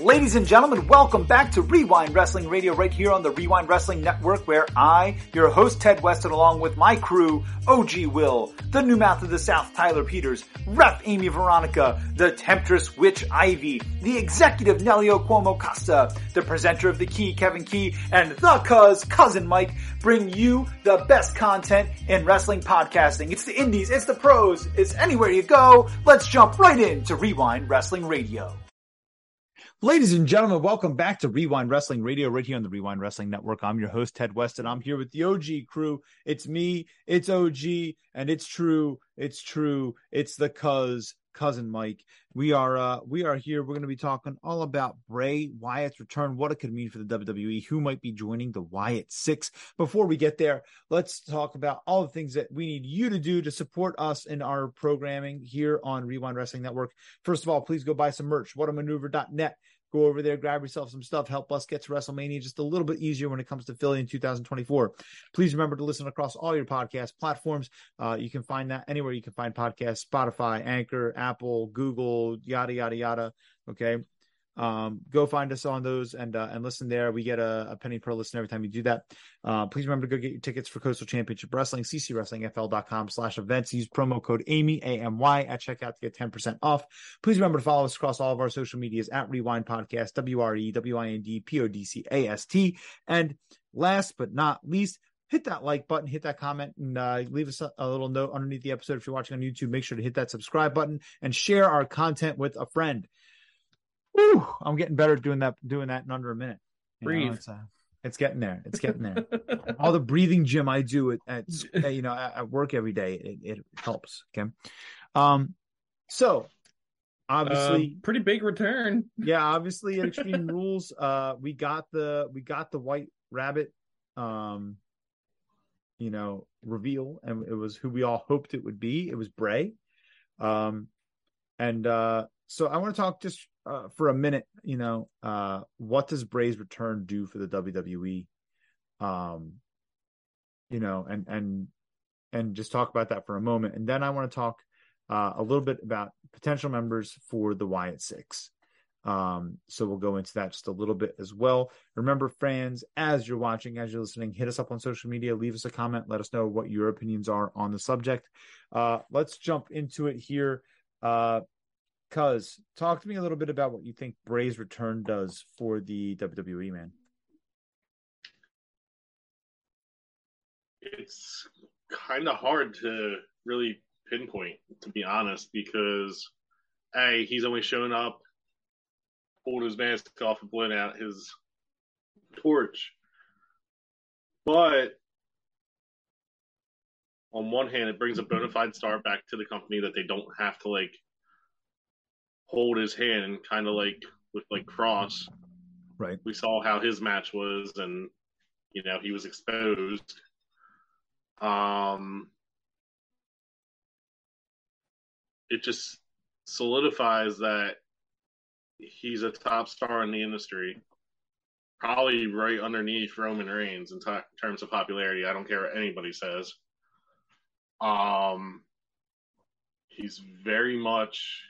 [0.00, 4.00] Ladies and gentlemen, welcome back to Wre-Wind Wrestling Radio right here on the Wre-Wind Wrestling
[4.00, 8.96] Network where I, your host Ted Weston, along with my crew, OG Will, the new
[8.96, 14.78] mouth of the South Tyler Peters, Ref Amy Veronica, the Temptress Witch Ivy, the executive
[14.78, 19.74] Nelio Cuomo Costa, the presenter of The Key Kevin Key, and the cuz cousin Mike
[20.00, 23.32] bring you the best content in wrestling podcasting.
[23.32, 25.90] It's the indies, it's the pros, it's anywhere you go.
[26.06, 28.56] Let's jump right into Wre-Wind Wrestling Radio.
[29.82, 33.30] Ladies and gentlemen, welcome back to Wre-Wind Wrestling Radio right here on the Wre-Wind Wrestling
[33.30, 33.64] Network.
[33.64, 34.66] I'm your host, Ted Weston.
[34.66, 36.02] I'm here with the OG crew.
[36.26, 42.04] It's me, it's OG, and it's true, it's true, it's the cuz cousin Mike.
[42.34, 43.62] We are uh we are here.
[43.62, 46.98] We're going to be talking all about Bray Wyatt's return, what it could mean for
[46.98, 49.50] the WWE, who might be joining the Wyatt Six.
[49.76, 53.18] Before we get there, let's talk about all the things that we need you to
[53.18, 56.92] do to support us in our programming here on Wre-Wind Wrestling Network.
[57.24, 58.54] First of all, please go buy some merch.
[58.56, 59.56] Whatamaneuver.net
[59.92, 62.84] go over there, grab yourself some stuff, help us get to WrestleMania just a little
[62.84, 64.92] bit easier when it comes to Philly in 2024.
[65.32, 67.70] Please remember to listen across all your podcast platforms.
[67.98, 72.72] Uh, you can find that anywhere you can find podcasts Spotify, Anchor, Apple, Google, yada,
[72.72, 73.32] yada, yada.
[73.68, 73.98] Okay.
[74.56, 77.12] Um, go find us on those and uh, and listen there.
[77.12, 79.04] We get a, a, penny per listen every time you do that.
[79.44, 83.72] Uh, please remember to go get your tickets for Coastal Championship Wrestling, ccwrestlingfl.com slash events.
[83.72, 86.84] Use promo code AMY, A-M-Y at checkout to get 10% off.
[87.22, 92.78] Please remember to follow us across all of our social medias at Rewind Podcast, W-R-E-W-I-N-D-P-O-D-C-A-S-T.
[93.06, 93.36] And
[93.72, 94.98] last but not least,
[95.30, 98.32] hit that like button, hit that comment, and uh, leave us a, a, little note
[98.34, 98.98] underneath the episode.
[98.98, 101.84] If you're watching on YouTube, make sure to hit that subscribe button and share our
[101.84, 103.06] content with a friend.
[104.12, 106.58] Whew, I'm getting better at doing that doing that in under a minute.
[107.00, 107.26] You Breathe.
[107.28, 107.58] Know, it's, uh,
[108.04, 108.62] it's, getting there.
[108.66, 109.26] It's getting there.
[109.78, 111.44] All the breathing gym I do at, at
[111.92, 114.24] you know at, work every day it, it, helps.
[114.36, 114.48] Okay.
[115.14, 115.54] Um.
[116.08, 116.46] So
[117.30, 119.04] obviously uh, pretty big return.
[119.16, 123.72] Yeah, obviously at Extreme Rules, uh, we got the we got the White Rabbit,
[124.16, 124.76] um,
[125.98, 129.08] you know, reveal, and it was who we all hoped it would be.
[129.08, 129.72] It was Bray,
[130.40, 130.88] um,
[131.58, 135.60] and uh, so I want to talk just uh, for a minute, you know, uh,
[135.78, 138.26] what does Bray's return do for the WWE?
[139.00, 139.54] Um,
[140.70, 141.68] you know, and and
[142.32, 144.56] and just talk about that for a moment, and then I want to talk
[145.08, 148.50] uh, a little bit about potential members for the Wyatt Six.
[149.04, 151.70] Um, so we'll go into that just a little bit as well.
[151.96, 155.54] Remember, friends, as you're watching, as you're listening, hit us up on social media, leave
[155.54, 158.28] us a comment, let us know what your opinions are on the subject.
[158.72, 160.62] Uh, let's jump into it here.
[161.02, 161.40] Uh,
[162.10, 165.80] Cuz, talk to me a little bit about what you think Bray's return does for
[165.80, 166.92] the WWE, man.
[170.82, 171.48] It's
[171.90, 173.16] kind of hard to
[173.46, 176.28] really pinpoint, to be honest, because
[176.96, 178.18] A, he's only shown up,
[179.44, 181.32] pulled his mask off, and blown out his
[182.36, 182.92] torch.
[184.44, 184.94] But
[187.32, 190.02] on one hand, it brings a bona fide star back to the company that they
[190.02, 190.92] don't have to like
[192.50, 194.02] hold his hand and kind of like
[194.34, 195.28] with like Kross.
[195.98, 196.18] Right.
[196.24, 198.08] We saw how his match was, and
[198.72, 200.20] you know he was exposed.
[201.40, 202.28] Um,
[205.48, 205.98] it just
[206.44, 207.76] solidifies that
[208.78, 210.82] he's a top star in the industry,
[211.78, 214.10] probably right underneath Roman Reigns in t-
[214.40, 215.24] terms of popularity.
[215.24, 216.52] I don't care what anybody says.
[217.80, 218.62] Um,
[219.88, 221.42] he's very much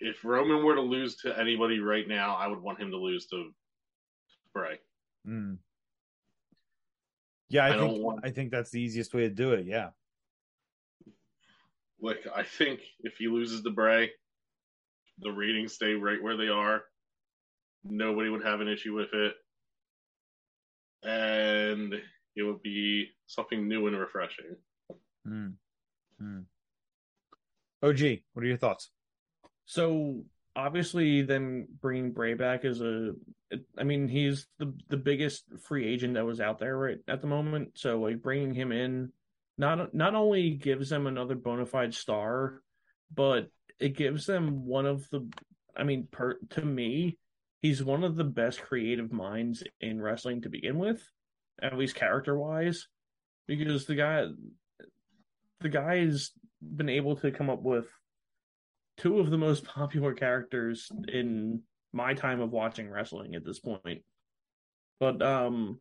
[0.00, 3.26] if Roman were to lose to anybody right now, I would want him to lose
[3.26, 3.50] to
[4.54, 4.78] Bray.
[5.26, 5.58] Mm.
[7.48, 8.20] Yeah, I, I think want...
[8.24, 9.66] I think that's the easiest way to do it.
[9.66, 9.90] Yeah.
[12.00, 14.10] Like I think if he loses to Bray,
[15.18, 16.82] the ratings stay right where they are.
[17.84, 19.34] Nobody would have an issue with it,
[21.02, 21.94] and
[22.36, 24.56] it would be something new and refreshing.
[25.26, 25.54] Mm.
[26.22, 26.44] Mm.
[27.82, 28.90] OG, what are your thoughts?
[29.68, 30.24] So
[30.56, 33.12] obviously, them bringing Bray back is a.
[33.78, 37.26] I mean, he's the the biggest free agent that was out there right at the
[37.26, 37.72] moment.
[37.74, 39.12] So like bringing him in,
[39.58, 42.62] not not only gives them another bona fide star,
[43.14, 45.28] but it gives them one of the.
[45.76, 47.18] I mean, per to me,
[47.60, 51.06] he's one of the best creative minds in wrestling to begin with,
[51.60, 52.88] at least character wise,
[53.46, 54.24] because the guy,
[55.60, 56.30] the guy's
[56.62, 57.86] been able to come up with
[58.98, 61.62] two of the most popular characters in
[61.92, 64.02] my time of watching wrestling at this point.
[65.00, 65.80] But um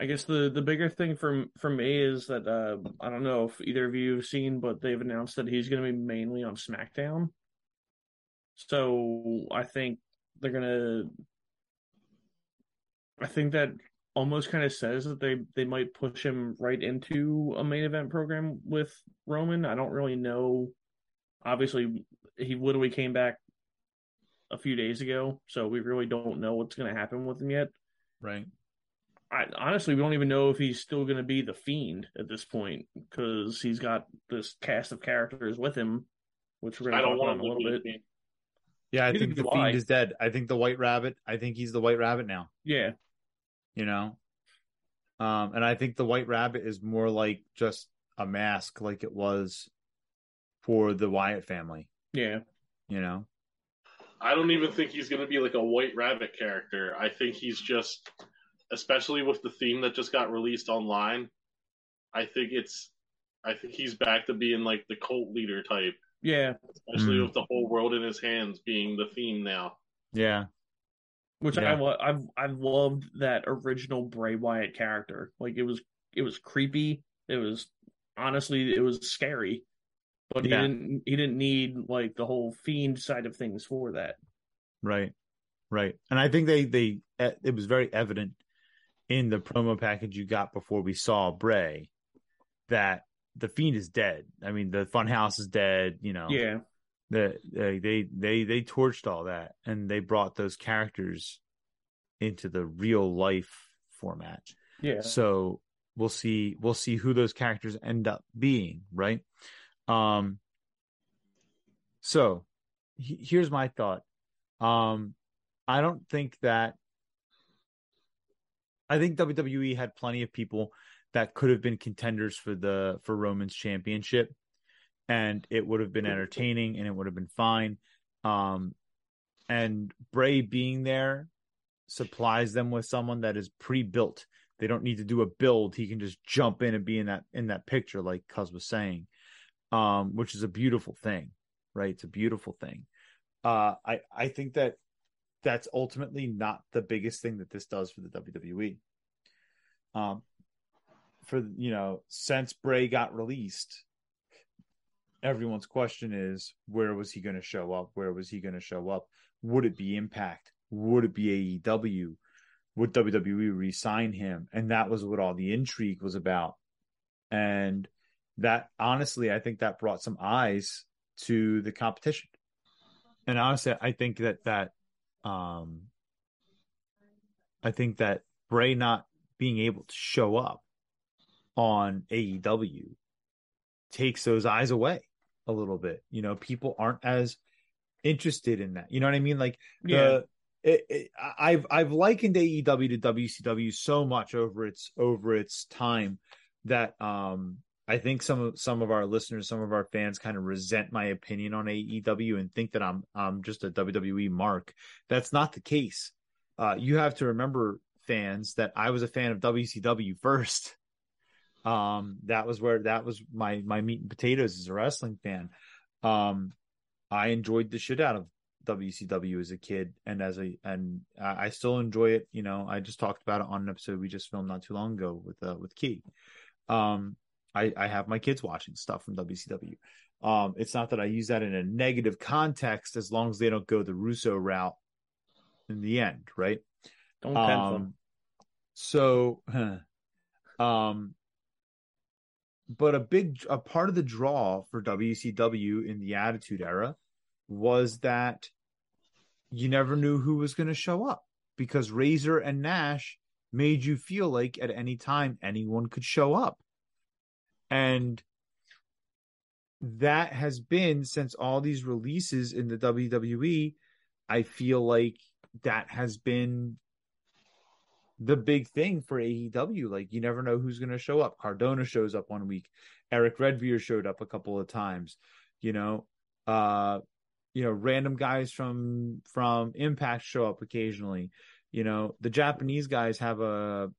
[0.00, 3.44] I guess the the bigger thing for for me is that uh I don't know
[3.44, 6.42] if either of you have seen but they've announced that he's going to be mainly
[6.42, 7.28] on SmackDown.
[8.56, 9.98] So I think
[10.40, 11.04] they're gonna.
[13.20, 13.70] I think that
[14.14, 18.10] almost kind of says that they they might push him right into a main event
[18.10, 18.92] program with
[19.26, 19.64] Roman.
[19.64, 20.68] I don't really know.
[21.44, 22.04] Obviously,
[22.38, 23.36] he literally came back
[24.50, 27.50] a few days ago, so we really don't know what's going to happen with him
[27.50, 27.68] yet.
[28.20, 28.46] Right.
[29.30, 32.28] I honestly we don't even know if he's still going to be the fiend at
[32.28, 36.04] this point because he's got this cast of characters with him,
[36.60, 38.02] which we're going to talk about in a little bit.
[38.92, 39.70] Yeah, I Neither think the fiend I.
[39.70, 40.12] is dead.
[40.20, 41.16] I think the White Rabbit.
[41.26, 42.48] I think he's the White Rabbit now.
[42.62, 42.90] Yeah,
[43.74, 44.16] You know,
[45.18, 49.12] um, and I think the White Rabbit is more like just a mask, like it
[49.12, 49.68] was
[50.64, 51.88] for the Wyatt family.
[52.12, 52.40] yeah,
[52.88, 53.26] You know.
[54.20, 56.94] I don't even think he's going to be like a White Rabbit character.
[56.98, 58.08] I think he's just,
[58.72, 61.28] especially with the theme that just got released online.
[62.14, 62.90] I think it's,
[63.44, 66.54] I think he's back to being like the cult leader type, yeah.
[66.88, 67.24] especially Mm.
[67.24, 69.76] with the whole world in his hands being the theme now.
[70.14, 70.44] Yeah.
[71.40, 71.72] Which Yeah.
[71.72, 75.32] I lo- I've I've loved that original Bray Wyatt character.
[75.38, 75.82] Like it was
[76.14, 77.02] it was creepy.
[77.28, 77.66] It was
[78.16, 79.64] honestly it was scary,
[80.30, 80.62] but Yeah.
[80.62, 84.16] he didn't he didn't need like the whole fiend side of things for that.
[84.82, 85.12] Right.
[85.70, 85.94] Right.
[86.10, 88.32] And I think they they eh, it was very evident
[89.08, 91.90] in the promo package you got before we saw Bray
[92.68, 93.02] that
[93.36, 94.24] the fiend is dead.
[94.44, 96.28] I mean, the funhouse is dead, you know.
[96.30, 96.58] Yeah,
[97.10, 101.40] the they they they they torched all that and they brought those characters
[102.20, 103.68] into the real life
[104.00, 104.42] format.
[104.80, 105.00] yeah.
[105.00, 105.60] So
[105.96, 109.20] we'll see we'll see who those characters end up being, right?
[109.88, 110.38] Um
[112.00, 112.44] so
[112.96, 114.02] he- here's my thought.
[114.60, 115.14] Um
[115.66, 116.74] I don't think that
[118.88, 120.70] I think WWE had plenty of people
[121.14, 124.32] that could have been contenders for the for Roman's championship
[125.08, 127.78] and it would have been entertaining and it would have been fine.
[128.24, 128.74] Um
[129.48, 131.28] and Bray being there
[131.86, 134.26] supplies them with someone that is pre-built.
[134.58, 135.76] They don't need to do a build.
[135.76, 138.66] He can just jump in and be in that in that picture, like Cuz was
[138.66, 139.06] saying,
[139.74, 141.32] um, which is a beautiful thing,
[141.74, 141.90] right?
[141.90, 142.86] It's a beautiful thing.
[143.42, 144.76] Uh, I I think that
[145.42, 148.76] that's ultimately not the biggest thing that this does for the WWE.
[149.96, 150.22] Um,
[151.24, 153.82] for you know, since Bray got released,
[155.24, 157.90] everyone's question is where was he going to show up?
[157.94, 159.08] Where was he going to show up?
[159.42, 160.52] Would it be Impact?
[160.70, 162.14] Would it be AEW?
[162.76, 164.48] Would WWE re-sign him?
[164.52, 166.54] And that was what all the intrigue was about.
[167.30, 167.88] And
[168.38, 170.84] that honestly, I think that brought some eyes
[171.22, 172.28] to the competition.
[173.26, 174.72] And honestly, I think that that
[175.24, 175.82] um
[177.62, 179.06] I think that Bray not
[179.38, 180.60] being able to show up
[181.56, 182.94] on AEW
[183.92, 185.00] takes those eyes away
[185.46, 186.02] a little bit.
[186.10, 187.36] You know, people aren't as
[188.02, 188.90] interested in that.
[188.90, 189.38] You know what I mean?
[189.38, 190.20] Like Yeah.
[190.62, 196.18] it, it, I've I've likened AEW to WCW so much over its over its time
[196.66, 200.36] that um I think some of some of our listeners, some of our fans kind
[200.36, 204.72] of resent my opinion on AEW and think that I'm I'm just a WWE mark.
[205.08, 206.10] That's not the case.
[206.58, 210.76] Uh, you have to remember, fans, that I was a fan of WCW first.
[211.66, 215.48] Um, that was where that was my my meat and potatoes as a wrestling fan.
[216.02, 216.52] Um,
[217.10, 218.26] I enjoyed the shit out of
[218.66, 222.28] WCW as a kid and as a and I still enjoy it.
[222.32, 224.74] You know, I just talked about it on an episode we just filmed not too
[224.74, 226.02] long ago with uh, with Key.
[226.68, 227.16] Um,
[227.54, 229.76] I I have my kids watching stuff from WCW.
[230.22, 233.50] Um, it's not that I use that in a negative context as long as they
[233.50, 234.74] don't go the Russo route
[235.68, 236.60] in the end, right?
[237.20, 237.74] Don't tempt them.
[237.74, 237.94] Um,
[238.74, 239.42] so,
[240.58, 241.14] um,
[242.68, 246.96] but a big a part of the draw for WCW in the Attitude Era
[247.48, 248.48] was that
[249.50, 251.24] you never knew who was going to show up
[251.56, 253.18] because Razor and Nash
[253.52, 256.58] made you feel like at any time anyone could show up,
[257.74, 258.22] and
[259.80, 263.74] that has been since all these releases in the WWE.
[264.28, 265.16] I feel like
[265.64, 266.76] that has been
[268.20, 269.90] the big thing for AEW.
[269.90, 271.36] Like you never know who's going to show up.
[271.36, 272.70] Cardona shows up one week.
[273.10, 275.16] Eric Redbeard showed up a couple of times.
[275.60, 276.06] You know,
[276.46, 277.00] uh,
[277.54, 281.32] you know, random guys from from Impact show up occasionally.
[281.72, 283.90] You know, the Japanese guys have a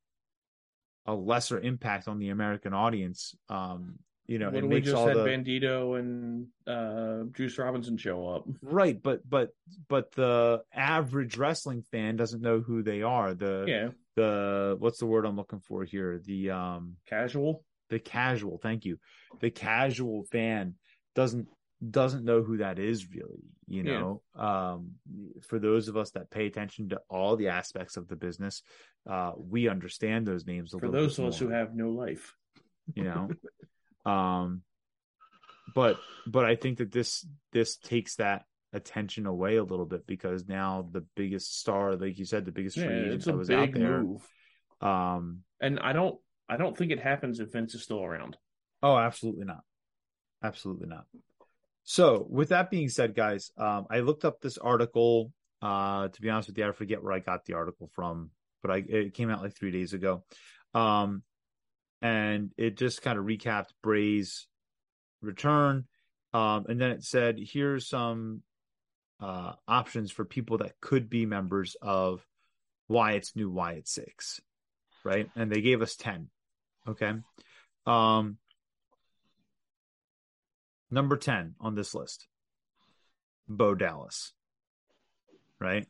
[1.06, 3.36] a lesser impact on the American audience.
[3.50, 7.96] Um, you know, do we makes just all had the Bandido and uh, Juice Robinson
[7.98, 8.48] show up.
[8.62, 9.50] right, but but
[9.88, 13.36] but the average wrestling fan doesn't know who they are.
[13.36, 16.20] The Yeah, the what's the word I'm looking for here?
[16.26, 17.64] The um casual.
[17.90, 18.98] the casual, thank you.
[19.42, 20.76] The casual fan
[21.14, 21.48] doesn't
[21.92, 23.44] doesn't know who that is really.
[23.68, 23.92] You Yeah.
[23.94, 24.92] know, um,
[25.42, 28.62] for those of us that pay attention to all the aspects of the business,
[29.10, 32.36] uh, we understand those names a For those of us who have no life.
[32.94, 33.30] you know.
[34.12, 34.62] um,
[35.74, 40.48] but but I think that this this takes that attention away a little bit because
[40.48, 43.72] now the biggest star, like you said, the biggest Yeah, free agent that was out
[43.72, 44.04] there.
[44.04, 44.22] move.
[44.82, 48.38] Um, And I don't I don't think it happens if Vince is still around.
[48.84, 49.62] Oh, absolutely not.
[50.44, 51.06] Absolutely not.
[51.86, 55.32] So, with that being said, guys, um, I looked up this article.
[55.62, 58.72] Uh, to be honest with you, I forget where I got the article from, but
[58.72, 60.24] I it came out like three days ago.
[60.74, 61.22] Um,
[62.02, 64.48] and it just kind of recapped Bray's
[65.22, 65.86] return.
[66.34, 68.42] Um, and then it said, here's some
[69.22, 72.26] uh options for people that could be members of
[72.88, 74.42] Wyatt's new Wyatt Six,
[75.04, 75.30] right?
[75.36, 76.30] And they gave us 10.
[76.88, 77.14] Okay.
[77.86, 78.38] Um,
[80.96, 82.26] number 10 on this list,
[83.48, 84.32] Bo Dallas,
[85.60, 85.86] right?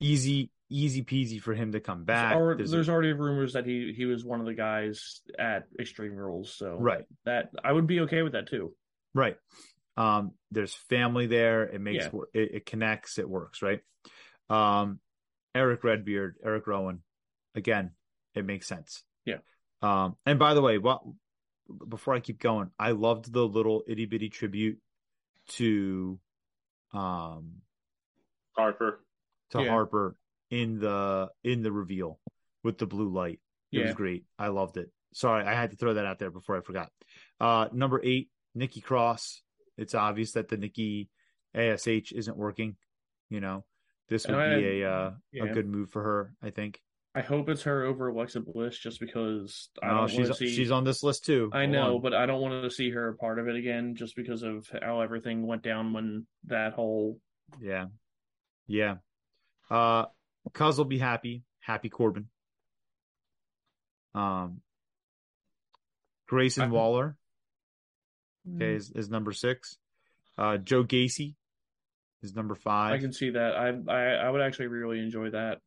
[0.00, 2.34] Easy, easy peasy for him to come back.
[2.36, 6.14] There's there's, a- already rumors that he he was one of the guys at Extreme
[6.16, 8.74] Rules, so right, that I would be okay with that too.
[9.14, 9.36] right.
[9.94, 11.64] Um, there's family there.
[11.64, 12.20] It makes Yeah.
[12.32, 13.18] it, it connects.
[13.18, 13.80] It works, right?
[14.48, 15.00] Um,
[15.54, 17.02] Eric Redbeard, Eric Rowan,
[17.54, 17.90] again,
[18.34, 19.04] it makes sense.
[19.26, 19.40] Yeah.
[19.82, 21.02] Um, and by the way, what
[21.88, 24.78] before I keep going, I loved the little itty bitty tribute
[25.50, 26.18] to
[26.92, 27.62] um
[28.56, 29.00] Harper.
[29.50, 29.70] to Yeah.
[29.70, 30.16] Harper
[30.50, 32.18] in the in the reveal
[32.62, 33.40] with the blue light.
[33.70, 34.24] It was great.
[34.38, 34.90] I loved it.
[35.14, 36.90] Sorry, I had to throw that out there before I forgot.
[37.40, 39.42] Uh number eight, Nikki Cross.
[39.78, 41.08] It's obvious that the Nikki
[41.54, 42.76] ASH isn't working.
[43.30, 43.64] You know,
[44.08, 45.44] this would And I- be a uh, yeah.
[45.44, 46.34] a good move for her.
[46.42, 46.80] I think.
[47.14, 50.34] I hope it's her over Alexa Bliss, just because I No, don't she's want to
[50.34, 50.54] see.
[50.54, 51.50] she's on this list too.
[51.52, 52.00] I Hold know, on.
[52.02, 54.66] but I don't want to see her a part of it again, just because of
[54.82, 57.18] how everything went down when that whole.
[57.60, 57.86] yeah,
[58.66, 58.96] yeah.
[59.70, 60.06] Uh,
[60.54, 61.42] Cuz will be happy.
[61.60, 62.28] Happy Corbin.
[64.14, 64.60] Um,
[66.28, 67.16] Grayson I- Waller.
[68.56, 69.76] Okay, is, is number six.
[70.36, 71.36] Uh, Joe Gacy
[72.22, 72.92] is number five.
[72.94, 73.54] I can see that.
[73.54, 75.60] I I I would actually really enjoy that.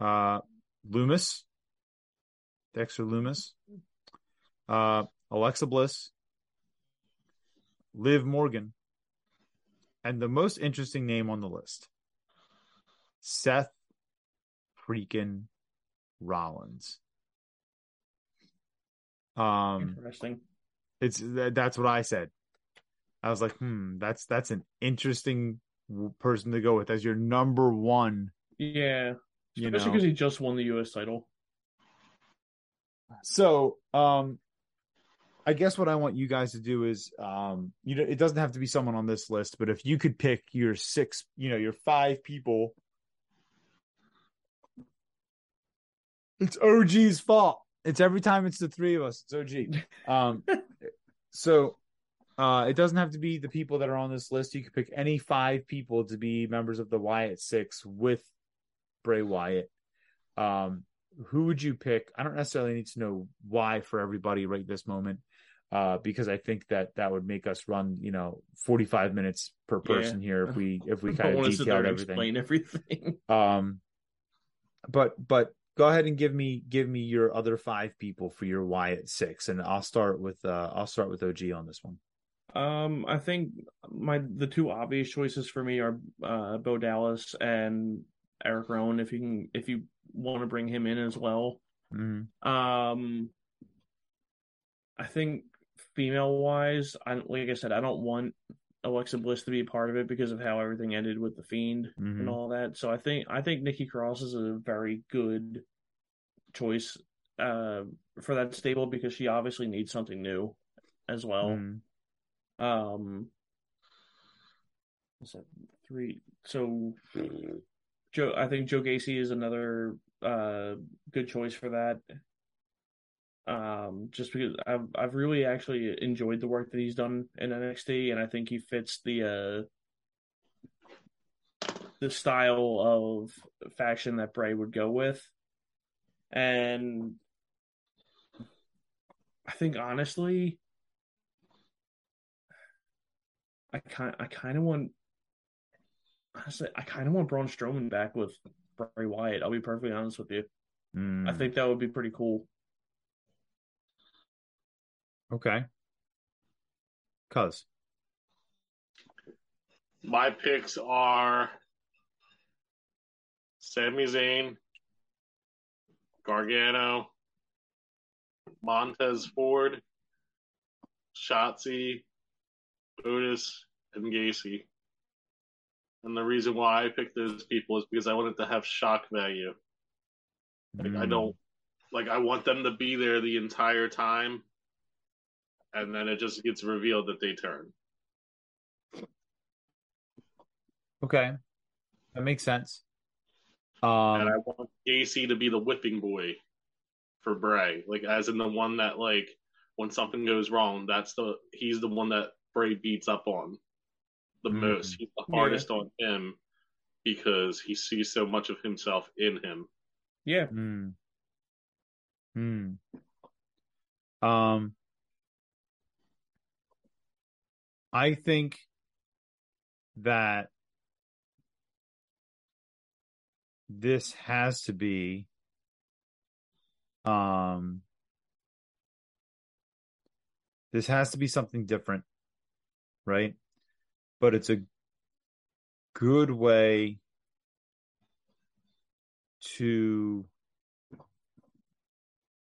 [0.00, 0.40] Uh,
[0.88, 1.42] Lumis,
[2.74, 3.52] Dexter Lumis.
[4.68, 6.10] Uh, Alexa Bliss,
[7.94, 8.72] Liv Morgan,
[10.04, 11.88] and the most interesting name on the list,
[13.20, 13.70] Seth
[14.88, 15.44] freaking
[16.20, 16.98] Rollins.
[19.36, 20.40] Um, Interesting.
[21.00, 22.30] it's that's what I said.
[23.22, 25.60] I was like, hmm, that's that's an interesting
[26.20, 28.32] person to go with as your number one.
[28.58, 29.14] Yeah,
[29.54, 30.92] You especially know, because he just won the U.S.
[30.92, 31.26] title.
[33.22, 34.38] so um,
[35.46, 38.38] I guess what I want you guys to do is, um, you know, it doesn't
[38.38, 41.50] have to be someone on this list, but if you could pick your six, you
[41.50, 42.74] know, your five people,
[46.38, 47.60] it's OG's fault.
[47.84, 49.24] It's every time it's the three of us.
[49.24, 49.82] It's OG.
[50.08, 50.44] Um,
[51.30, 51.76] so
[52.38, 54.54] uh, it doesn't have to be the people that are on this list.
[54.54, 58.22] You could pick any five people to be members of the Wyatt Six with
[59.02, 59.70] Bray Wyatt.
[60.36, 60.84] Um,
[61.26, 62.10] who would you pick?
[62.16, 65.20] I don't necessarily need to know why for everybody right this moment,
[65.70, 69.52] uh, because I think that that would make us run, you know, forty five minutes
[69.68, 69.94] per Yeah.
[69.96, 72.08] person here if we if we kind of want sit there detailed everything.
[72.08, 73.18] explain everything.
[73.28, 73.80] Um,
[74.88, 78.64] but but go ahead and give me give me your other five people for your
[78.64, 81.98] Wyatt six, and I'll start with uh I'll start with OG on this one.
[82.54, 83.52] Um, I think
[83.90, 88.02] my the two obvious choices for me are uh, Bo Dallas and
[88.44, 89.00] Eric Rowan.
[89.00, 89.82] If you can, if you
[90.12, 91.60] want to bring him in as well.
[91.94, 92.48] Mm-hmm.
[92.48, 93.30] Um,
[94.98, 95.44] I think
[95.94, 98.34] female wise, I like I said, I don't want
[98.84, 101.42] Alexa Bliss to be a part of it because of how everything ended with the
[101.44, 102.20] Fiend Mhm.
[102.20, 102.76] and all that.
[102.76, 105.62] So I think I think Nikki Cross is a very good
[106.52, 106.96] choice
[107.38, 107.84] uh,
[108.20, 110.54] for that stable because she obviously needs something new
[111.08, 111.50] as well.
[111.50, 111.80] Mhm.
[112.58, 113.30] Um,
[115.18, 115.46] what's that?
[115.88, 116.20] Three.
[116.44, 116.94] So,
[118.12, 120.74] Joe, I think Joe Gacy is another uh
[121.10, 122.00] good choice for that.
[123.44, 128.12] Um, just because I've I've really actually enjoyed the work that he's done in NXT,
[128.12, 129.66] and I think he fits the
[131.64, 131.68] uh
[132.00, 133.32] the style of
[133.76, 135.26] faction that Bray would go with,
[136.30, 137.14] and
[139.46, 140.58] I think honestly.
[143.74, 144.90] I kind I kind of want
[146.34, 148.32] honestly I kind of want Braun Strowman back with
[148.76, 149.42] Bray Wyatt.
[149.42, 150.44] I'll be perfectly honest with you.
[150.94, 151.38] I Mm.
[151.38, 152.46] think that would be pretty cool.
[155.32, 155.64] Okay.
[157.30, 157.66] Cuz
[160.02, 161.50] My picks are
[163.60, 164.56] Sami Zayn,
[166.24, 167.10] Gargano,
[168.62, 169.80] Montez Ford,
[171.14, 172.04] Shotzi,
[173.04, 174.66] Otis, and Gacy.
[176.04, 179.04] And the reason why I picked those people is because I wanted to have shock
[179.12, 179.54] value.
[180.78, 181.10] Like I Mm.
[181.10, 181.36] don't
[181.92, 184.42] like I want them to be there the entire time,
[185.74, 187.72] and then it just gets revealed that they turn.
[191.04, 191.32] Okay,
[192.14, 192.84] that makes sense.
[193.82, 196.36] and Um, I want Gacy to be the whipping boy
[197.20, 199.28] for Bray, like as in the one that like
[199.76, 203.58] when something goes wrong, that's the he's the one that Bray beats up on
[204.42, 204.60] the Mm.
[204.60, 204.96] most.
[204.98, 205.34] He's the Yeah.
[205.34, 206.38] hardest on him
[207.04, 209.68] because he sees so much of himself in him.
[210.24, 210.90] Yeah, hmm.
[212.34, 212.72] Hmm.
[214.22, 214.74] Um,
[217.92, 218.58] I think
[219.96, 220.48] that
[223.68, 225.26] this has to be
[227.04, 227.82] um
[230.72, 232.04] this has to be something different
[233.04, 233.34] right
[234.22, 234.60] but it's a
[235.94, 236.96] good way
[239.40, 240.24] to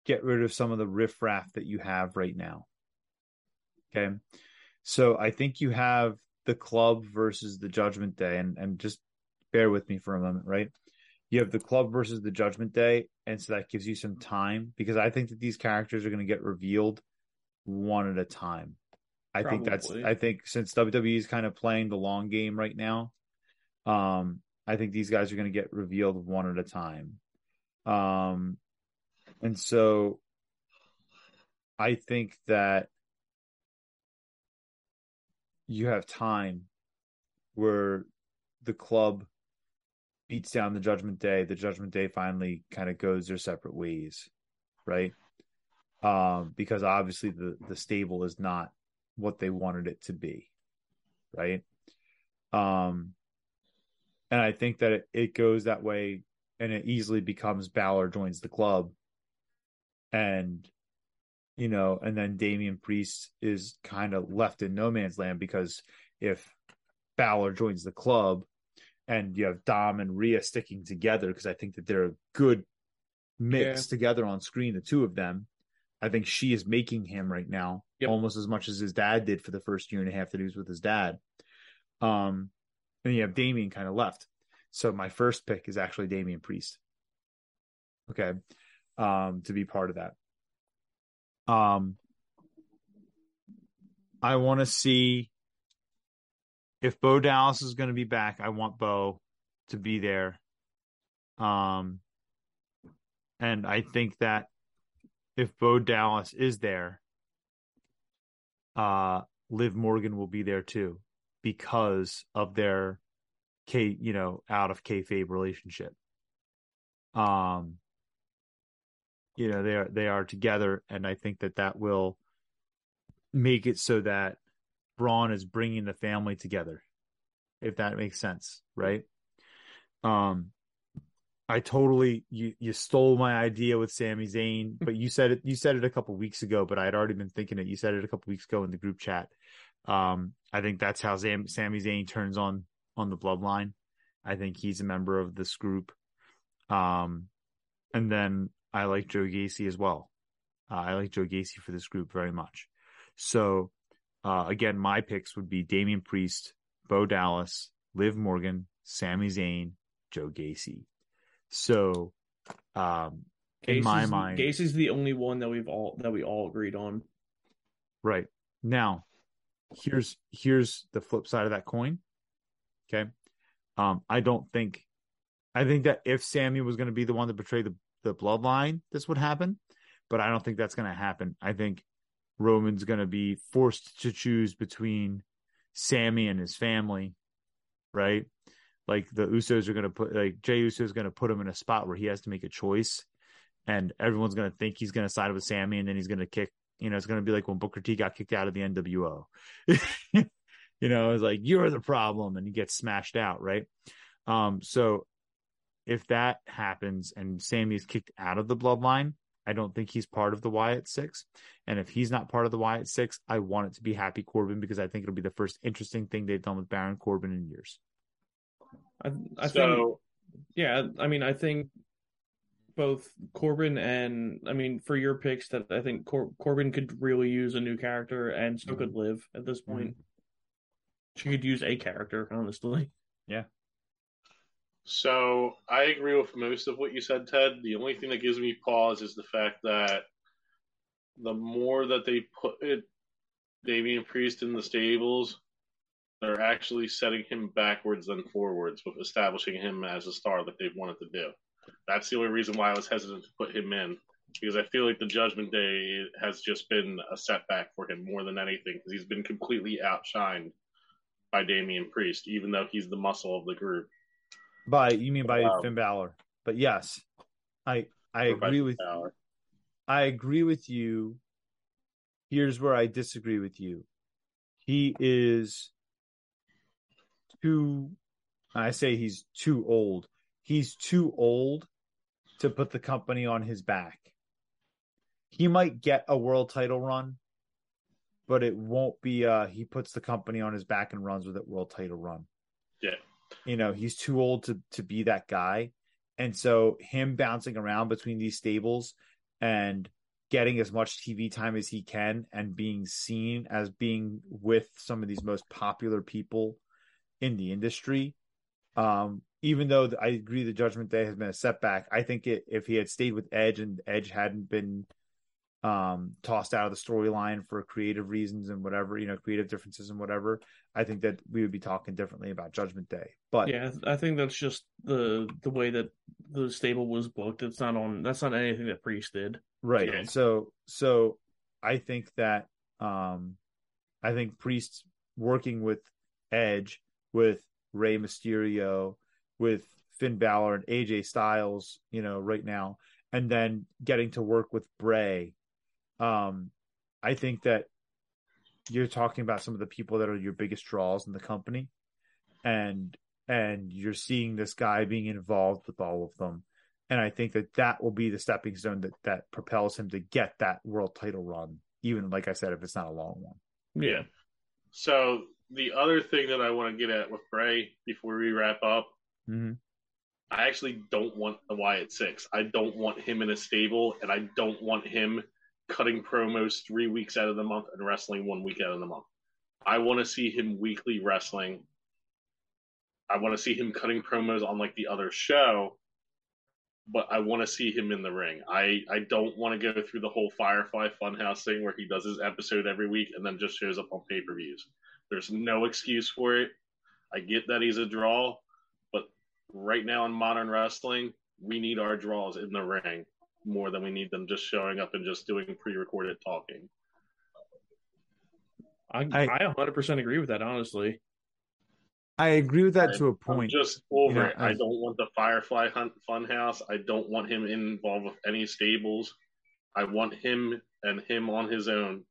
[0.04, 2.66] get rid of some of the riffraff that you have right now.
[3.96, 4.14] Okay?
[4.84, 9.00] So i think you have the club versus the judgment day and and just
[9.54, 10.70] bear with me for a moment right?
[11.30, 14.74] You have the club versus the judgment day and so that gives you some time
[14.76, 17.02] because i think that these characters are going to get revealed
[17.64, 18.76] one at a time
[19.34, 22.76] i think that's i think since wwe is kind of playing the long game right
[22.76, 23.12] now
[23.86, 27.20] um i think these guys are going to get revealed one at a time.
[27.86, 28.58] Um
[29.42, 30.20] and so
[31.78, 32.88] i think that
[35.68, 36.64] you have time
[37.54, 38.06] where
[38.64, 39.26] the club
[40.28, 44.30] beats down the judgment day the judgment day finally kind of goes their separate ways
[44.86, 45.14] right?
[46.02, 48.72] Um because obviously the the stable is not
[49.20, 50.50] what they wanted it to be
[51.36, 51.64] right?
[52.54, 53.14] Um
[54.32, 56.24] and i think that it, it goes that way
[56.60, 58.92] and it easily becomes Balor joins the club.
[60.12, 60.68] And
[61.58, 65.84] you know and then Damian Priest is kind of left in no man's land because
[66.20, 66.54] if
[67.18, 68.44] Balor joins the club
[69.08, 72.64] and you have Dom and Rhea sticking together because I think that they're a good
[73.40, 73.90] mix Yeah.
[73.90, 75.48] together on screen the two of them
[76.02, 78.10] I think she is making him right now Yep.
[78.10, 80.40] almost as much as his dad did for the first year and a half that
[80.40, 81.18] he was with his dad
[82.02, 82.50] um
[83.04, 84.26] and you have Damian kind of left
[84.72, 86.78] so my first pick is actually Damian Priest.
[88.12, 88.34] Okay.
[88.98, 90.14] Um, to be part of that.
[91.52, 91.96] Um,
[94.22, 95.32] I want to see
[96.82, 98.40] if Bo Dallas is going to be back.
[98.42, 99.20] I want Bo
[99.70, 100.40] to be there.
[101.38, 102.00] Um,
[103.40, 104.48] and I think that
[105.38, 107.02] if Bo Dallas is there,
[108.80, 111.00] uh, Liv Morgan will be there too
[111.42, 113.00] because of their
[113.68, 115.94] K, you know, out of kayfabe relationship.
[117.14, 117.76] Um,
[119.36, 122.18] you know, they are they are together, and I think that that will
[123.34, 124.38] make it so that
[124.98, 126.82] Braun is bringing the family together,
[127.62, 129.04] if that makes sense, right?
[130.06, 130.52] Um,
[131.50, 135.56] I totally you you stole my idea with Sami Zayn, but you said it you
[135.56, 137.66] said it a couple weeks ago, but I had already been thinking it.
[137.66, 139.30] You said it a couple weeks ago in the group chat.
[139.86, 143.74] Um, I think that's how Sam, Sami Zayn turns on on the bloodline.
[144.24, 145.92] I think he's a member of this group.
[146.70, 147.30] Um,
[147.96, 150.12] and then I like Joe Gacy as well.
[150.70, 152.68] Uh, I like Joe Gacy for this group very much.
[153.16, 153.72] So,
[154.24, 156.54] uh, again, my picks would be Damian Priest,
[156.88, 159.72] Bo Dallas, Liv Morgan, Sami Zayn,
[160.12, 160.84] Joe Gacy.
[161.50, 162.14] So,
[162.76, 163.26] um,
[163.64, 166.76] in my Gacy's- mind, Gacy's the only one that we've all that we all agreed
[166.76, 167.04] on.
[168.04, 168.28] Right.
[168.64, 169.06] Now,
[169.84, 172.00] here's here's the flip side of that coin.
[172.88, 173.10] Okay.
[173.78, 174.86] Um, I don't think
[175.56, 178.14] I think that if Sami was going to be the one to betray the, the
[178.14, 179.60] bloodline, this would happen.
[180.10, 181.36] But I don't think that's going to happen.
[181.42, 181.84] I think
[182.38, 185.24] Roman's going to be forced to choose between
[185.74, 187.14] Sami and his family,
[187.94, 188.26] right?
[188.90, 191.42] Like the Usos are going to put, like Jay Uso is going to put him
[191.42, 193.06] in a spot where he has to make a choice,
[193.68, 196.20] and everyone's going to think he's going to side with Sami, and then he's going
[196.20, 196.52] to kick.
[196.80, 198.62] You know, it's going to be like when Booker T got kicked out of the
[198.62, 199.26] NWO.
[199.68, 203.68] you know, it's like you're the problem, and he gets smashed out, right?
[204.26, 205.06] Um, so
[205.86, 209.14] if that happens and Sami is kicked out of the bloodline,
[209.46, 211.26] I don't think he's part of the Wyatt Six.
[211.68, 214.24] And if he's not part of the Wyatt Six, I want it to be Happy
[214.24, 217.32] Corbin because I think it'll be the first interesting thing they've done with Baron Corbin
[217.32, 217.80] in years.
[219.04, 220.00] I, I so
[220.32, 221.68] think, yeah, I mean, I think
[222.76, 227.30] both Corbin and I mean, for your picks, that I think Cor- Corbin could really
[227.30, 229.00] use a new character, and so could mm-hmm.
[229.00, 229.72] Liv at this mm-hmm.
[229.72, 229.96] point.
[231.18, 232.90] She could use a character, honestly.
[233.28, 233.44] Yeah.
[234.86, 237.60] So I agree with most of what you said, Ted.
[237.62, 240.04] The only thing that gives me pause is the fact that
[241.22, 242.84] the more that they put it,
[243.66, 245.40] Damian Priest in the stables,
[246.22, 250.76] they're actually setting him backwards than forwards with establishing him as a star that they've
[250.76, 251.30] wanted to do.
[251.88, 253.98] That's the only reason why I was hesitant to put him in
[254.40, 258.24] because I feel like the Judgment Day has just been a setback for him more
[258.24, 260.52] than anything because he's been completely outshined
[261.32, 263.88] by Damian Priest, even though he's the muscle of the group.
[264.68, 265.62] By you mean by Wow.
[265.62, 266.14] Finn Balor?
[266.46, 267.02] But yes,
[267.66, 269.14] I I agree with Balor.
[269.88, 271.18] I agree with you.
[272.30, 273.84] Here's where I disagree with you.
[274.60, 275.72] He is
[277.42, 277.92] too
[278.54, 280.08] I say he's too old.
[280.42, 281.68] He's too old
[282.40, 284.00] to put the company on his back.
[285.30, 287.18] He might get a world title run,
[288.28, 291.38] but it won't be uh he puts the company on his back and runs with
[291.38, 292.26] it world title run.
[292.82, 292.96] Yeah.
[293.46, 295.72] You know, he's too old to to be that guy.
[296.18, 298.94] And so him bouncing around between these stables
[299.40, 299.90] and
[300.30, 305.02] getting as much TV time as he can and being seen as being with some
[305.02, 306.58] of these most popular people
[307.22, 308.16] in the industry.
[308.76, 312.44] Um, even though I agree the Judgment Day has been a setback, I think it,
[312.48, 314.86] if he had stayed with Edge and Edge hadn't been
[315.64, 319.90] um, tossed out of the storyline for creative reasons and whatever, you know, creative differences
[319.90, 320.40] and whatever,
[320.74, 323.12] I think that we would be talking differently about Judgment Day.
[323.32, 325.90] But Yeah, I think that's just the the way that
[326.32, 327.44] the stable was booked.
[327.44, 328.04] It's not on.
[328.04, 329.40] That's not anything that Priest did.
[329.62, 329.90] Right.
[329.92, 330.04] Yeah.
[330.04, 331.18] So so
[331.62, 332.48] I think that
[332.80, 333.36] um
[334.02, 334.86] I think Priest
[335.18, 335.80] working with
[336.32, 336.82] Edge,
[337.14, 337.42] with
[337.74, 338.96] Rey Mysterio,
[339.38, 339.64] with
[339.98, 342.78] Finn Balor and AJ Styles, you know, right now,
[343.12, 345.34] and then getting to work with Bray.
[346.00, 346.52] Um
[347.02, 347.66] I think that
[348.70, 351.70] you're talking about some of the people that are your biggest draws in the company
[352.44, 352.96] and
[353.28, 356.44] and you're seeing this guy being involved with all of them
[356.90, 360.00] and I think that that will be the stepping stone that that propels him to
[360.00, 361.58] get that world title run.
[361.84, 363.36] Even like I said, if it's not a long one.
[363.76, 364.02] Yeah,
[364.72, 368.62] So the other thing that I want to get at with Bray before we wrap
[368.64, 368.88] up,
[369.30, 369.54] Mm-hmm.
[370.32, 372.28] I actually don't want the Wyatt Six.
[372.34, 375.24] I don't want him in a stable, and I don't want him
[375.68, 378.86] cutting promos three weeks out of the month and wrestling one week out of the
[378.86, 379.06] month.
[379.66, 381.60] I want to see him weekly wrestling.
[383.10, 385.78] I want to see him cutting promos on like the other show,
[386.88, 388.42] but I want to see him in the ring.
[388.48, 392.06] I, I don't want to go through the whole Firefly Funhouse thing where he does
[392.06, 394.66] his episode every week and then just shows up on pay per views.
[395.10, 396.52] There's no excuse for it.
[397.14, 398.38] I get that he's a draw,
[398.94, 399.10] but
[399.54, 403.06] right now in modern wrestling, we need our draws in the ring
[403.46, 406.70] more than we need them just showing up and just doing pre-recorded talking.
[408.92, 410.42] I I- I 100% agree with that.
[410.42, 411.00] Honestly,
[412.18, 413.52] I agree with that I- to a I'm point.
[413.52, 414.36] just over You know, it.
[414.38, 416.62] I I- don't want the Firefly Hunt Funhouse.
[416.70, 419.16] I don't want him involved with any stables.
[419.76, 422.06] I want him and him on his own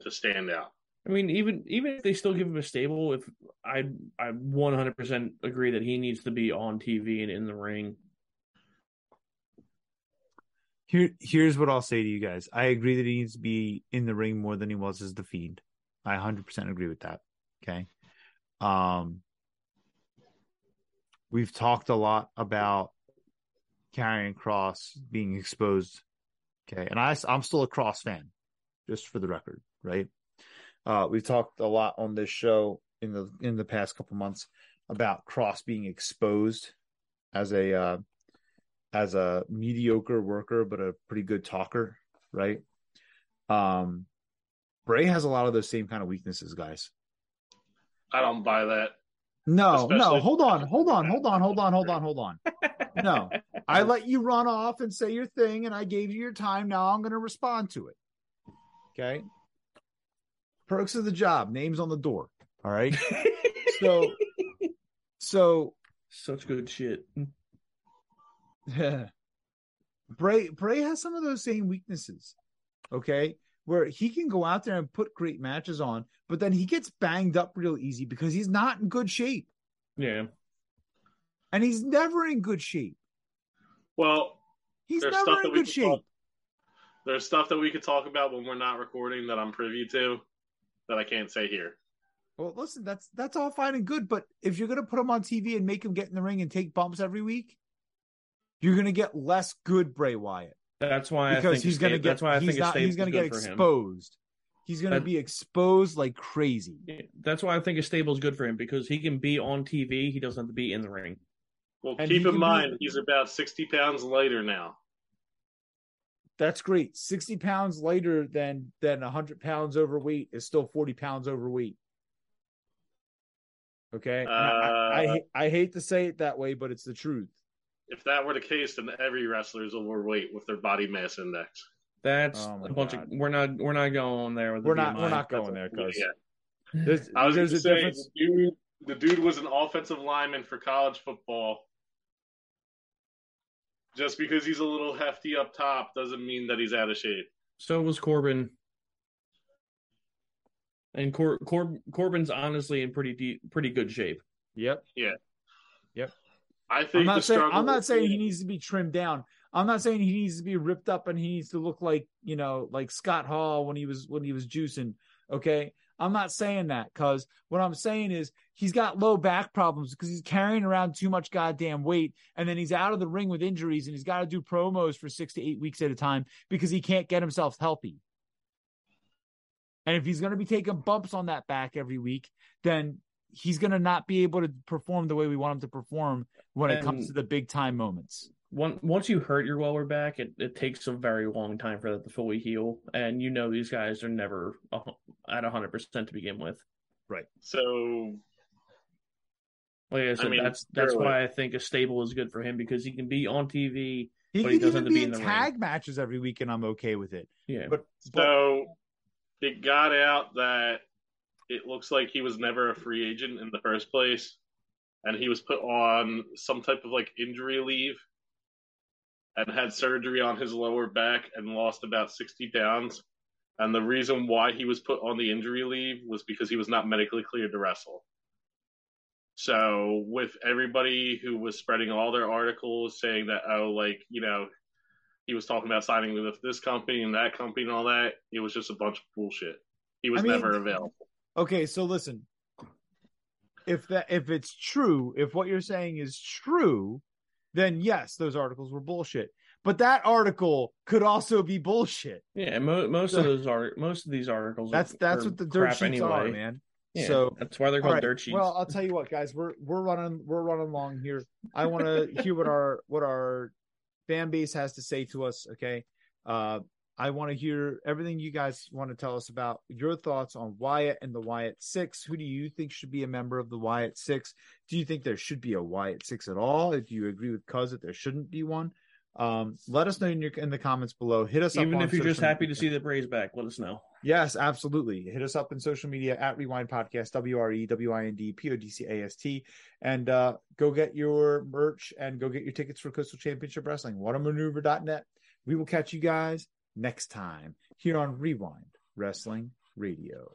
[0.00, 0.72] to stand out.
[1.06, 3.28] I mean, even even if they still give him a stable, if
[3.64, 3.84] I
[4.18, 7.96] I 100% agree that he needs to be on TV and in the ring.
[10.86, 12.48] Here, here's what I'll say to you guys.
[12.52, 15.14] I agree that he needs to be in the ring more than he was as
[15.14, 15.60] the Fiend.
[16.04, 17.20] I 100% agree with that.
[17.62, 17.86] Okay.
[18.60, 19.22] Um,
[21.30, 22.90] we've talked a lot about
[23.96, 26.00] Karrion Kross being exposed.
[26.70, 28.30] Okay, and I, I'm still a Kross fan,
[28.88, 30.06] just for the record, right?
[30.84, 34.46] Uh, we've talked a lot on this show in the in the past couple months
[34.88, 36.72] about Kross being exposed
[37.34, 37.98] as a uh,
[38.92, 41.96] as a mediocre worker but a pretty good talker,
[42.32, 42.60] right?
[43.48, 44.06] Um,
[44.86, 46.90] Bray has a lot of those same kind of weaknesses, guys.
[48.12, 48.90] I don't buy that.
[49.46, 52.38] No, no, hold on, hold on, hold on, hold on, hold on, hold on.
[53.02, 53.30] No,
[53.66, 56.68] I let you run off and say your thing, and I gave you your time.
[56.68, 57.96] Now I'm going to respond to it.
[58.92, 59.24] Okay.
[60.68, 62.28] Perks of the job, names on the door.
[62.64, 62.96] All right.
[63.80, 64.12] So,
[65.18, 65.74] so
[66.08, 67.04] Such good shit.
[70.08, 72.36] Bray Bray has some of those same weaknesses.
[72.92, 73.36] Okay.
[73.64, 76.90] Where he can go out there and put great matches on, but then he gets
[77.00, 79.48] banged up real easy because he's not in good shape.
[79.96, 80.24] Yeah,
[81.52, 82.96] And he's never in good shape.
[83.96, 84.38] Well,
[84.86, 85.84] He's There's never stuff in that we good shape.
[85.84, 86.04] talk-
[87.04, 90.18] there's stuff that we could talk about when we're not recording that I'm privy to
[90.92, 91.76] that I can't say here.
[92.36, 95.22] Well, listen, that's that's all fine and good, but if you're gonna put him on
[95.22, 97.56] TV and make him get in the ring and take bumps every week,
[98.60, 100.56] you're gonna get less good Bray Wyatt.
[100.80, 102.02] That's why because I think he's gonna get.
[102.10, 104.16] That's why I he's think not, he's gonna get exposed.
[104.66, 107.08] He's gonna That- be exposed like crazy.
[107.20, 109.64] That's why I think a stable is good for him because he can be on
[109.64, 110.10] TV.
[110.12, 111.16] He doesn't have to be in the ring.
[111.82, 114.76] Well, And keep in mind be- he's about 60 pounds lighter now.
[116.42, 116.96] That's great.
[116.96, 121.76] Sixty pounds lighter than than hundred pounds overweight is still forty pounds overweight.
[123.94, 126.82] Okay, And I, I, Uh, I I hate to say it that way, but it's
[126.82, 127.28] the truth.
[127.88, 131.64] If that were the case, then every wrestler is overweight with their body mass index.
[132.02, 133.04] That's Oh a bunch God.
[133.04, 133.10] of.
[133.10, 133.56] We're not.
[133.58, 134.64] We're not going there with.
[134.64, 135.00] We're not BMI.
[135.00, 136.96] we're not going a- there because yeah.
[137.14, 138.08] I was going there's to a say difference.
[138.16, 138.54] the dude,
[138.86, 141.60] the dude was an offensive lineman for college football.
[143.96, 147.26] Just because he's a little hefty up top doesn't mean that he's out of shape.
[147.58, 148.50] So was Corbin.
[150.94, 154.22] And Cor- Cor- Corbin's honestly in pretty deep, pretty good shape.
[154.54, 154.84] Yep.
[154.96, 155.12] Yeah.
[155.94, 156.12] Yep.
[156.70, 158.92] I think I'm the not saying struggle I'm not saying he needs to be trimmed
[158.92, 159.24] down.
[159.52, 162.08] I'm not saying he needs to be ripped up and he needs to look like
[162.24, 164.94] you know like Scott Hall when he was when he was juicing.
[165.30, 165.72] Okay,
[166.02, 170.08] I'm not saying that because what I'm saying is he's got low back problems because
[170.08, 173.40] he's carrying around too much goddamn weight, and then he's out of the ring with
[173.40, 176.26] injuries and he's got to do promos for six to eight weeks at a time
[176.50, 177.98] because he can't get himself healthy.
[179.86, 182.28] And if he's going to be taking bumps on that back every week,
[182.64, 182.98] then
[183.30, 186.26] he's going to not be able to perform the way we want him to perform
[186.54, 188.28] when it comes to the big time moments.
[188.52, 191.90] One, once you hurt your lower back, it, it takes a very long time for
[191.92, 192.78] that to fully heal.
[192.92, 194.80] And you know these guys are never a
[195.28, 196.58] at 100% to begin with.
[197.08, 197.24] Right.
[197.40, 198.14] So
[199.90, 201.06] Like I said, mean, that's that's surely.
[201.06, 204.10] why I think a stable is good for him because he can be on TV.
[204.34, 206.18] He But he doesn't even have to be be in in the tag matches every
[206.18, 207.28] week, and I'm okay with it.
[207.46, 207.66] Yeah.
[207.70, 208.66] But, but so
[209.40, 210.80] it got out that
[211.48, 214.36] it looks like he was never a free agent in the first place,
[215.04, 217.96] and he was put on some type of like injury leave,
[219.36, 223.02] and had surgery on his lower back and lost about sixty pounds.
[223.58, 226.68] And the reason why he was put on the injury leave was because he was
[226.68, 228.02] not medically cleared to wrestle.
[229.34, 234.46] So, with everybody who was spreading all their articles saying that, oh, like, you know,
[235.26, 238.40] he was talking about signing with this company and that company and all that, it
[238.40, 239.56] was just a bunch of bullshit.
[240.02, 240.94] He was I mean- never available.
[241.36, 242.26] okay, so listen.
[243.66, 247.00] If that if it's true, if what you're saying is true,
[247.54, 249.30] then yes, those articles were bullshit.
[249.64, 252.24] But that article could also be bullshit.
[252.34, 254.72] Yeah, mo- most of those are most of these articles.
[254.72, 256.08] That's are, that's are what the dirt crap sheets anyway.
[256.10, 256.60] are, man.
[256.94, 258.34] Yeah, So that's why they're called right, dirt sheets.
[258.34, 261.24] Well, I'll tell you what, guys, we're we're running we're running long here.
[261.54, 263.52] I want to hear what our what our
[264.08, 265.46] fan base has to say to us.
[265.52, 265.84] Okay,
[266.26, 266.60] uh,
[267.02, 270.54] I want to hear everything you guys want to tell us about your thoughts on
[270.56, 272.04] Wyatt and the Wyatt Six.
[272.04, 274.34] Who do you think should be a member of the Wyatt Six?
[274.68, 276.74] Do you think there should be a Wyatt Six at all?
[276.74, 278.70] If you agree with Cuz that there shouldn't be one,
[279.16, 281.24] um, let us know in your in the comments below.
[281.24, 283.46] Hit us up Even on if you're just happy to see the Braves back, let
[283.46, 283.82] us know.
[284.04, 285.02] Yes, absolutely.
[285.02, 288.14] Hit us up in social media at Rewind Podcast, W R E W I N
[288.14, 289.44] D P O D C A S T,
[289.80, 293.96] and uh, go get your merch and go get your tickets for Coastal Championship Wrestling.
[293.96, 295.04] Whatamaneuver.net.
[295.46, 300.32] We will catch you guys next time here on Wre-Wind Wrestling Radio.